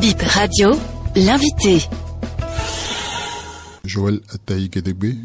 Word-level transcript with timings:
Bip 0.00 0.22
Radio, 0.22 0.70
l'invité. 1.14 1.78
Joël 3.84 4.20
Ataï 4.32 4.70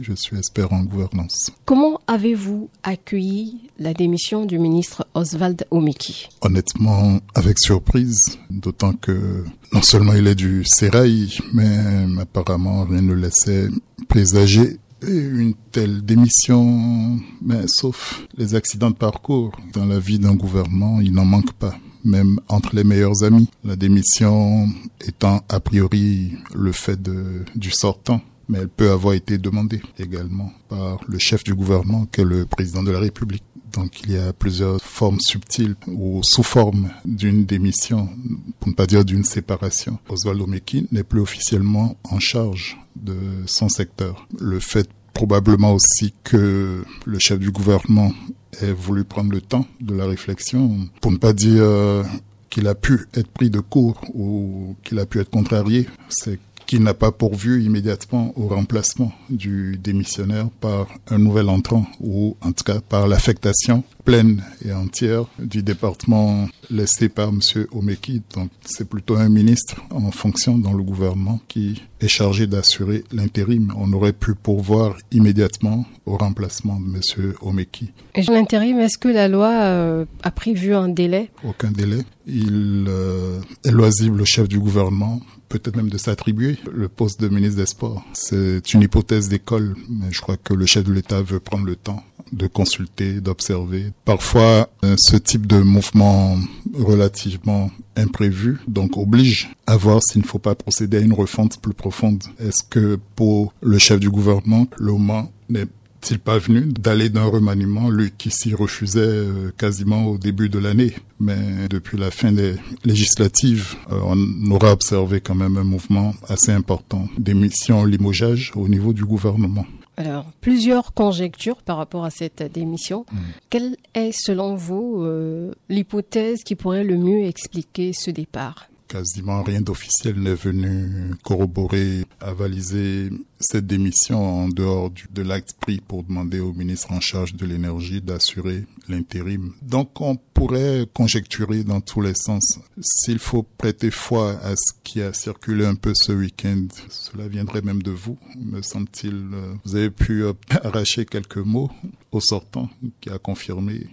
je 0.02 0.14
suis 0.16 0.38
expert 0.38 0.74
en 0.74 0.82
gouvernance. 0.84 1.52
Comment 1.64 2.02
avez-vous 2.08 2.70
accueilli 2.84 3.70
la 3.80 3.94
démission 3.94 4.46
du 4.46 4.60
ministre 4.60 5.08
Oswald 5.14 5.66
Omiki 5.72 6.28
Honnêtement, 6.42 7.20
avec 7.36 7.58
surprise, 7.58 8.20
d'autant 8.50 8.92
que 8.92 9.46
non 9.72 9.82
seulement 9.82 10.14
il 10.14 10.28
est 10.28 10.36
du 10.36 10.66
Sérail, 10.66 11.38
mais 11.54 12.06
apparemment 12.20 12.84
rien 12.84 13.02
ne 13.02 13.14
laissait 13.14 13.70
présager 14.10 14.78
une 15.08 15.54
telle 15.72 16.04
démission, 16.04 17.18
mais 17.42 17.66
sauf 17.68 18.26
les 18.38 18.56
accidents 18.56 18.92
de 18.92 18.96
parcours 18.96 19.54
dans 19.72 19.86
la 19.86 20.00
vie 20.00 20.20
d'un 20.20 20.36
gouvernement, 20.36 21.00
il 21.00 21.14
n'en 21.14 21.26
manque 21.26 21.54
pas 21.54 21.76
même 22.06 22.40
entre 22.48 22.76
les 22.76 22.84
meilleurs 22.84 23.24
amis. 23.24 23.50
La 23.64 23.76
démission 23.76 24.70
étant 25.06 25.42
a 25.50 25.60
priori 25.60 26.34
le 26.54 26.72
fait 26.72 27.00
du 27.02 27.72
sortant 27.72 28.22
mais 28.48 28.60
elle 28.60 28.70
peut 28.70 28.92
avoir 28.92 29.14
été 29.14 29.38
demandée 29.38 29.82
également 29.98 30.52
par 30.70 31.00
le 31.08 31.18
chef 31.18 31.44
du 31.44 31.56
gouvernement, 31.56 32.06
qui 32.12 32.22
est 32.22 32.26
le 32.26 32.46
président 32.46 32.84
de 32.84 32.92
la 32.92 33.00
République. 33.00 33.44
Donc 33.74 34.02
il 34.04 34.12
y 34.12 34.18
a 34.18 34.32
plusieurs 34.32 34.80
formes 34.82 35.20
subtiles 35.20 35.76
ou 35.88 36.22
sous 36.24 36.44
forme 36.44 36.90
d'une 37.04 37.46
démission, 37.46 38.10
pour 38.60 38.70
ne 38.70 38.74
pas 38.74 38.86
dire 38.86 39.04
d'une 39.04 39.26
séparation. 39.26 40.00
Oswald 40.08 40.48
Meki 40.48 40.88
n'est 40.92 41.04
plus 41.04 41.20
officiellement 41.20 41.98
en 42.04 42.20
charge 42.20 42.78
de 42.96 43.18
son 43.48 43.68
secteur. 43.68 44.28
Le 44.40 44.60
fait 44.60 44.88
probablement 45.16 45.74
aussi 45.74 46.14
que 46.24 46.84
le 47.06 47.20
chef 47.20 47.40
du 47.40 47.50
gouvernement 47.50 48.12
ait 48.62 48.74
voulu 48.74 49.06
prendre 49.06 49.32
le 49.32 49.42
temps 49.42 49.66
de 49.82 49.96
la 49.96 50.06
réflexion, 50.06 50.78
pour 51.02 51.12
ne 51.12 51.18
pas 51.18 51.34
dire 51.34 51.64
euh, 51.64 52.04
qu'il 52.50 52.68
a 52.68 52.76
pu 52.76 53.08
être 53.16 53.30
pris 53.30 53.50
de 53.50 53.62
court 53.62 54.00
ou 54.14 54.76
qu'il 54.84 55.00
a 55.00 55.06
pu 55.06 55.20
être 55.20 55.32
contrarié, 55.32 55.88
c'est 56.10 56.38
qu'il 56.66 56.84
n'a 56.84 56.94
pas 56.94 57.12
pourvu 57.12 57.64
immédiatement 57.64 58.34
au 58.36 58.48
remplacement 58.48 59.14
du 59.30 59.78
démissionnaire 59.82 60.50
par 60.60 60.88
un 61.10 61.18
nouvel 61.18 61.48
entrant 61.50 61.86
ou 62.02 62.36
en 62.42 62.52
tout 62.52 62.64
cas 62.64 62.80
par 62.82 63.08
l'affectation 63.08 63.84
pleine 64.06 64.44
et 64.64 64.72
entière 64.72 65.26
du 65.40 65.64
département 65.64 66.48
laissé 66.70 67.10
par 67.10 67.30
M. 67.30 67.40
Omeki. 67.72 68.22
Donc 68.36 68.52
c'est 68.64 68.88
plutôt 68.88 69.16
un 69.16 69.30
ministre 69.30 69.82
en 69.90 70.12
fonction 70.12 70.58
dans 70.58 70.74
le 70.74 70.84
gouvernement 70.84 71.42
qui 71.48 71.82
est 72.00 72.08
chargé 72.08 72.46
d'assurer 72.46 73.04
l'intérim. 73.12 73.74
On 73.76 73.92
aurait 73.94 74.14
pu 74.14 74.36
pourvoir 74.36 74.96
immédiatement 75.12 75.86
au 76.06 76.18
remplacement 76.18 76.80
de 76.80 76.86
M. 76.96 77.34
Omeki. 77.42 77.92
Et 78.14 78.22
l'intérim, 78.22 78.80
est-ce 78.80 79.00
que 79.00 79.08
la 79.08 79.28
loi 79.28 79.50
euh, 79.50 80.06
a 80.22 80.32
prévu 80.32 80.76
un 80.76 80.88
délai? 80.88 81.32
Aucun 81.44 81.72
délai. 81.72 82.04
Il 82.28 82.86
euh, 82.88 83.42
est 83.64 83.72
loisible 83.72 84.22
au 84.22 84.26
chef 84.26 84.48
du 84.48 84.60
gouvernement 84.60 85.20
peut-être 85.48 85.76
même 85.76 85.90
de 85.90 85.98
s'attribuer 85.98 86.58
le 86.72 86.90
poste 86.90 87.22
de 87.22 87.30
ministre 87.30 87.58
des 87.58 87.66
Sports. 87.66 88.04
C'est 88.14 88.74
une 88.74 88.82
hypothèse 88.82 89.30
d'école, 89.30 89.76
mais 89.88 90.12
je 90.12 90.20
crois 90.20 90.38
que 90.38 90.54
le 90.54 90.66
chef 90.66 90.84
de 90.84 90.92
l'État 90.92 91.22
veut 91.22 91.40
prendre 91.40 91.66
le 91.66 91.76
temps 91.76 92.04
de 92.32 92.48
consulter, 92.48 93.22
d'observer. 93.22 93.92
Parfois, 94.04 94.70
euh, 94.84 94.96
ce 95.00 95.16
type 95.16 95.48
de 95.48 95.62
mouvement 95.62 96.38
relativement 96.78 97.72
imprévu, 97.96 98.60
donc 98.68 98.98
oblige 98.98 99.50
à 99.66 99.78
voir 99.78 100.02
s'il 100.04 100.22
ne 100.22 100.28
faut 100.28 100.40
pas 100.40 100.54
procéder 100.54 100.98
à 100.98 101.00
une 101.00 101.14
refonte 101.14 101.60
plus 101.60 101.74
profonde. 101.74 102.24
Est-ce 102.40 102.64
que 102.70 103.00
pour 103.16 103.54
le 103.62 103.80
chef 103.80 104.00
du 104.00 104.10
gouvernement, 104.10 104.68
le 104.78 104.92
moment 104.92 105.32
n'est 105.50 105.66
il 106.12 106.20
pas 106.20 106.38
venu 106.38 106.62
d'aller 106.62 107.10
d'un 107.10 107.26
remaniement, 107.26 107.90
lui 107.90 108.12
qui 108.16 108.30
s'y 108.30 108.54
refusait 108.54 109.00
euh, 109.00 109.52
quasiment 109.58 110.06
au 110.06 110.18
début 110.18 110.50
de 110.50 110.60
l'année? 110.60 110.94
Mais 111.20 111.68
depuis 111.70 111.98
la 111.98 112.12
fin 112.12 112.32
des 112.32 112.56
législatives, 112.84 113.76
euh, 113.92 114.00
on 114.04 114.52
aura 114.52 114.72
observé 114.72 115.22
quand 115.22 115.36
même 115.36 115.58
un 115.58 115.64
mouvement 115.64 116.14
assez 116.28 116.52
important 116.52 117.08
d'émission 117.18 117.86
limogeage 117.86 118.52
au 118.56 118.68
niveau 118.68 118.94
du 118.94 119.06
gouvernement. 119.06 119.66
Alors, 119.98 120.26
plusieurs 120.42 120.94
conjectures 120.94 121.62
par 121.62 121.78
rapport 121.78 122.04
à 122.04 122.10
cette 122.10 122.44
démission. 122.52 123.06
Hmm. 123.12 123.18
Quelle 123.50 123.78
est, 123.94 124.12
selon 124.12 124.56
vous, 124.56 125.02
euh, 125.02 125.54
l'hypothèse 125.70 126.44
qui 126.44 126.56
pourrait 126.56 126.84
le 126.84 126.98
mieux 126.98 127.26
expliquer 127.26 127.94
ce 127.94 128.12
départ? 128.12 128.68
Quasiment 128.88 129.44
rien 129.44 129.62
d'officiel 129.62 130.20
n'est 130.20 130.36
venu 130.36 131.14
corroborer, 131.24 132.06
avaliser 132.20 133.10
cette 133.40 133.68
démission 133.68 134.44
en 134.44 134.50
dehors 134.50 134.92
de 135.12 135.22
l'acte 135.22 135.54
pris 135.60 135.82
pour 135.82 136.04
demander 136.04 136.40
au 136.40 136.54
ministre 136.54 136.92
en 136.92 137.00
charge 137.00 137.36
de 137.36 137.46
l'énergie 137.46 138.02
d'assurer 138.02 138.66
l'intérim. 138.88 139.54
Donc 139.62 140.02
on 140.02 140.16
pourrait 140.34 140.88
conjecturer 140.94 141.64
dans 141.64 141.82
tous 141.82 142.02
les 142.02 142.16
sens. 142.16 142.60
S'il 142.82 143.20
faut 143.20 143.44
prêter 143.44 143.92
foi 143.92 144.32
à 144.44 144.56
ce 144.56 144.74
qui 144.84 145.02
a 145.02 145.14
circulé 145.14 145.66
un 145.66 145.76
peu 145.76 145.94
ce 145.94 146.12
week-end, 146.12 146.68
cela 146.90 147.28
viendrait 147.28 147.62
même 147.62 147.84
de 147.84 147.92
vous, 147.92 148.18
me 148.40 148.62
semble-t-il. 148.62 149.28
Vous 149.64 149.76
avez 149.76 149.90
pu 149.90 150.24
arracher 150.64 151.06
quelques 151.06 151.38
mots 151.38 151.72
au 152.12 152.22
sortant 152.22 152.70
qui 153.02 153.10
a 153.10 153.18
confirmé 153.18 153.88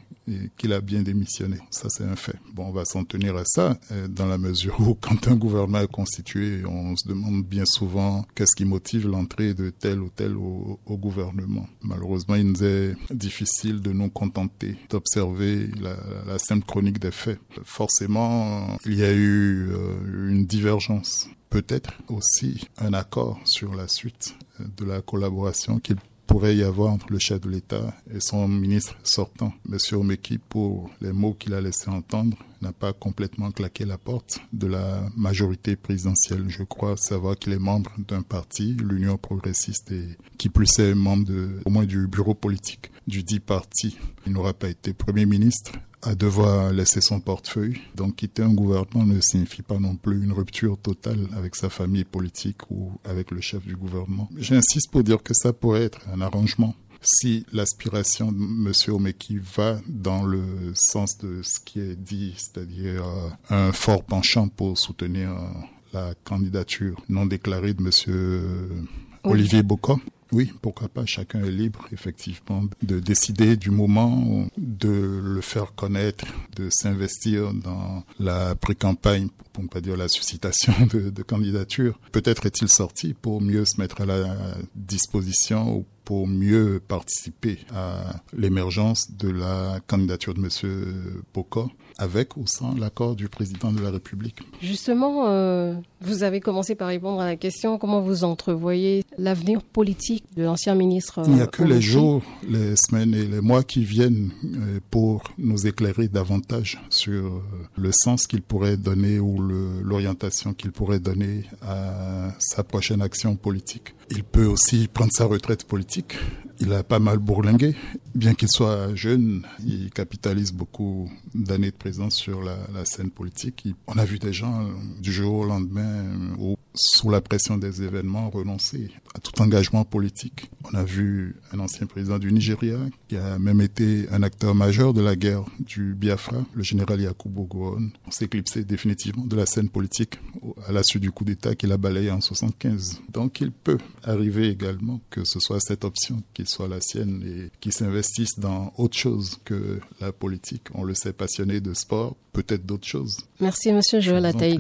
qu'il 0.57 0.73
a 0.73 0.81
bien 0.81 1.03
démissionné. 1.03 1.59
Ça, 1.71 1.89
c'est 1.89 2.05
un 2.05 2.17
fait. 2.17 2.37
Bon, 2.55 2.67
on 2.67 2.73
va 2.73 2.85
s'en 2.85 3.05
tenir 3.05 3.37
à 3.37 3.45
ça, 3.45 3.79
euh, 3.91 4.09
dans 4.09 4.27
la 4.27 4.39
mesure 4.39 4.79
où, 4.81 4.95
quand 5.01 5.29
un 5.29 5.37
gouvernement 5.37 5.81
est 5.81 5.91
constitué, 5.91 6.65
on 6.67 6.97
se 6.97 7.09
demande 7.09 7.45
bien 7.45 7.65
souvent 7.67 8.25
qu'est-ce 8.35 8.55
qui 8.57 8.65
motive 8.65 9.09
l'entrée 9.09 9.55
de 9.55 9.71
tel 9.71 10.01
ou 10.01 10.11
tel 10.11 10.37
au, 10.37 10.79
gouvernement. 10.87 11.67
Malheureusement, 11.81 12.35
il 12.35 12.53
nous 12.53 12.63
est 12.63 12.95
difficile 13.11 13.81
de 13.81 13.93
nous 13.93 14.11
contenter 14.11 14.77
d'observer 14.91 15.69
la, 15.81 16.39
simple 16.39 16.67
chronique 16.67 16.99
des 16.99 17.11
faits. 17.11 17.39
Forcément, 17.65 18.77
il 18.85 18.95
y 18.95 19.05
a 19.05 19.13
eu 19.13 19.71
euh, 19.71 20.31
une 20.31 20.45
divergence 20.45 21.29
peut-être 21.53 21.93
aussi 22.09 22.69
un 22.79 22.95
accord 22.95 23.39
sur 23.45 23.75
la 23.75 23.87
suite 23.87 24.35
euh, 24.61 24.65
de 24.77 24.85
la 24.87 25.03
collaboration 25.03 25.79
qu'il 25.79 25.97
pourrait 26.33 26.57
y 26.57 26.63
avoir 26.63 26.91
entre 26.91 27.13
le 27.13 27.19
chef 27.19 27.43
de 27.43 27.51
l'État 27.51 27.95
et 28.11 28.19
son 28.19 28.49
ministre 28.49 28.97
sortant, 29.03 29.53
M. 29.71 29.77
Omeki, 29.93 30.39
pour 30.39 30.89
les 31.03 31.13
mots 31.13 31.35
qu'il 31.35 31.53
a 31.53 31.61
laissé 31.61 31.91
entendre, 31.91 32.39
n'a 32.63 32.73
pas 32.73 32.95
complètement 32.95 33.51
claqué 33.51 33.85
la 33.85 33.99
porte 33.99 34.41
de 34.55 34.67
la 34.67 35.03
majorité 35.15 35.77
présidentielle. 35.77 36.47
Je 36.49 36.63
crois 36.63 36.97
savoir 36.97 37.37
qu'il 37.37 37.53
est 37.53 37.59
membre 37.59 37.93
d'un 37.99 38.23
parti, 38.23 38.75
l'Union 38.83 39.19
progressiste, 39.19 39.93
et 39.93 40.17
qui 40.39 40.49
plus 40.49 40.79
est 40.79 40.95
membre 40.95 41.33
au 41.67 41.71
moins 41.71 41.85
du 41.85 42.07
bureau 42.07 42.33
politique 42.33 42.91
du 43.07 43.23
dit 43.23 43.41
parti. 43.41 43.99
Il 44.27 44.33
n'aura 44.33 44.55
pas 44.55 44.71
été 44.71 44.95
Premier 44.95 45.27
ministre 45.27 45.73
à 46.03 46.15
devoir 46.15 46.73
laisser 46.73 47.01
son 47.01 47.21
portefeuille. 47.21 47.81
Donc 47.95 48.17
quitter 48.17 48.43
un 48.43 48.53
gouvernement 48.53 49.07
ne 49.07 49.21
signifie 49.21 49.63
pas 49.63 49.79
non 49.79 49.97
plus 49.97 50.23
une 50.23 50.33
rupture 50.33 50.79
totale 50.79 51.29
avec 51.37 51.55
sa 51.55 51.71
famille 51.71 52.05
politique 52.05 52.71
ou 52.71 52.93
avec 53.05 53.31
le 53.31 53.41
chef 53.41 53.65
du 53.65 53.77
gouvernement. 53.77 54.29
J'insiste 54.37 54.91
pour 54.91 55.03
dire 55.05 55.23
que 55.23 55.35
ça 55.35 55.53
pourrait 55.53 55.85
être 55.85 56.01
un 56.13 56.21
arrangement. 56.21 56.75
Si 57.05 57.45
l'aspiration 57.53 58.31
de 58.31 58.39
M. 58.39 58.73
Omeki 58.89 59.39
va 59.57 59.81
dans 59.89 60.23
le 60.23 60.73
sens 60.75 61.19
de 61.19 61.43
ce 61.43 61.59
qui 61.59 61.81
est 61.81 61.97
dit, 61.97 62.35
c'est-à-dire 62.37 63.05
euh, 63.05 63.29
un 63.51 63.73
fort 63.73 64.05
penchant 64.05 64.49
pour 64.49 64.79
soutenir 64.79 65.31
euh, 65.31 65.49
la 65.93 66.15
candidature 66.23 67.03
non 67.09 67.27
déclarée 67.27 67.75
de 67.75 67.83
M. 67.83 68.87
Olivier 69.25 69.63
Bocca, 69.63 69.97
oui, 70.33 70.53
pourquoi 70.63 70.89
pas, 70.89 71.05
chacun 71.07 71.45
est 71.45 71.51
libre 71.51 71.87
effectivement 71.93 72.65
de 72.83 72.99
décider 73.01 73.57
du 73.57 73.71
moment, 73.71 74.47
de 74.57 75.21
le 75.23 75.41
faire 75.41 75.75
connaître, 75.75 76.25
de 76.57 76.69
s'investir 76.71 77.53
dans 77.53 78.05
la 78.19 78.55
pré-campagne, 78.55 79.29
pour 79.53 79.63
ne 79.63 79.69
pas 79.69 79.81
dire 79.81 79.97
la 79.97 80.09
suscitation 80.09 80.73
de, 80.93 81.11
de 81.11 81.23
candidatures. 81.23 81.99
Peut-être 82.13 82.47
est-il 82.47 82.69
sorti 82.69 83.15
pour 83.15 83.41
mieux 83.41 83.65
se 83.65 83.79
mettre 83.81 84.01
à 84.01 84.07
la 84.07 84.57
disposition 84.75 85.85
pour 86.05 86.27
mieux 86.27 86.81
participer 86.87 87.59
à 87.75 88.21
l'émergence 88.37 89.11
de 89.17 89.29
la 89.29 89.81
candidature 89.87 90.35
de 90.35 90.41
M. 90.41 91.23
Bocca 91.35 91.67
avec 91.99 92.37
ou 92.37 92.45
sans 92.47 92.75
l'accord 92.75 93.17
du 93.17 93.29
président 93.29 93.73
de 93.73 93.81
la 93.81 93.91
République. 93.91 94.39
Justement, 94.61 95.27
euh, 95.29 95.75
vous 96.01 96.23
avez 96.23 96.41
commencé 96.41 96.75
par 96.75 96.89
répondre 96.89 97.21
à 97.21 97.27
la 97.27 97.37
question 97.37 97.79
comment 97.79 98.01
vous 98.01 98.25
entrevoyez 98.25 99.05
l'avenir 99.19 99.63
politique 99.63 100.25
de 100.37 100.43
l'ancien 100.43 100.75
ministre 100.75 101.23
Il 101.27 101.35
n'y 101.35 101.41
a 101.41 101.47
que 101.47 101.63
les 101.63 101.81
jours, 101.81 102.23
les 102.49 102.75
semaines 102.77 103.15
et 103.15 103.25
les 103.25 103.41
mois 103.41 103.63
qui 103.63 103.85
viennent 103.85 104.31
euh, 104.45 104.81
pour 104.91 105.23
nous 105.39 105.67
éclairer 105.67 106.09
davantage 106.09 106.81
sur 106.91 107.27
euh, 107.27 107.43
le 107.77 107.91
sens 107.93 108.27
qu'il 108.27 108.43
pourrait 108.43 108.77
donner 108.77 109.19
ou 109.19 109.39
l'orientation 109.83 110.55
qu'il 110.55 110.73
pourrait 110.73 111.01
donner 111.01 111.45
à 111.63 112.31
sa 112.39 112.65
prochaine 112.65 113.03
action 113.03 113.37
politique. 113.37 113.95
Il 114.11 114.25
peut 114.25 114.47
aussi 114.47 114.89
prendre 114.89 115.13
sa 115.13 115.25
retraite 115.25 115.65
politique 115.65 115.92
politique 115.93 116.17
il 116.63 116.73
a 116.73 116.83
pas 116.85 116.99
mal 117.01 117.19
bourlingué. 117.19 117.75
Bien 118.15 118.35
qu'il 118.35 118.49
soit 118.49 118.95
jeune, 118.95 119.47
il 119.67 119.91
capitalise 119.91 120.53
beaucoup 120.53 121.11
d'années 121.35 121.71
de 121.71 121.77
présence 121.77 122.15
sur 122.15 122.43
la, 122.43 122.57
scène 122.85 123.11
politique. 123.11 123.67
on 123.87 123.97
a 123.99 124.05
vu 124.05 124.19
des 124.19 124.33
gens 124.33 124.69
du 125.01 125.13
jour 125.13 125.35
au 125.35 125.45
lendemain, 125.45 126.05
ou 126.39 126.57
sous 126.75 127.11
la 127.11 127.21
pression 127.21 127.59
des 127.59 127.83
événements, 127.83 128.29
renoncer 128.31 128.91
à 129.15 129.21
tout 129.21 129.41
engagement 129.41 129.85
politique. 129.85 130.51
On 130.65 130.75
a 130.75 130.85
vu 130.85 131.37
un 131.53 131.59
ancien 131.61 131.87
président 131.87 132.19
du 132.19 132.33
Nigeria 132.33 132.77
qui 133.09 133.17
a 133.17 133.39
même 133.39 133.61
été 133.61 134.07
un 134.11 134.23
acteur 134.23 134.55
majeur 134.55 134.93
de 134.95 135.01
la 135.01 135.17
guerre 135.17 135.45
du 135.61 135.95
Biafra, 135.95 136.45
le 136.55 136.63
général 136.63 137.01
Yakubu 137.01 137.43
Gowon, 137.47 137.91
s'éclipser 138.11 138.65
définitivement 138.65 139.25
de 139.25 139.37
la 139.37 139.47
scène 139.47 139.69
politique 139.69 140.19
à 140.67 140.73
la 140.73 140.83
suite 140.83 141.03
du 141.03 141.13
coup 141.13 141.25
d'État 141.25 141.55
qu'il 141.55 141.73
a 141.73 141.77
balayé 141.77 142.11
en 142.11 142.21
75. 142.21 143.01
Donc 143.13 143.41
il 143.41 143.53
peut 143.53 143.79
arriver 144.03 144.49
également 144.49 145.01
que 145.11 145.25
ce 145.25 145.41
soit 145.41 145.61
cette 145.61 145.85
option 145.85 146.23
qui 146.35 146.47
soit 146.53 146.69
la 146.69 146.81
sienne 146.81 147.23
et 147.27 147.51
qui 147.61 147.73
s'investisse 147.73 148.39
dans 148.39 148.73
autre 148.77 148.97
chose 148.97 149.39
que 149.45 149.81
la 150.01 150.13
politique. 150.13 150.69
On 150.75 150.85
le 150.85 150.95
sait 150.95 151.13
passionné 151.13 151.61
de 151.61 151.75
sport, 151.75 152.17
peut-être 152.33 152.67
d'autres 152.67 152.87
choses. 152.87 153.19
Merci 153.41 153.73
Monsieur 153.73 154.01
Joël 154.01 154.27
Ataï 154.27 154.59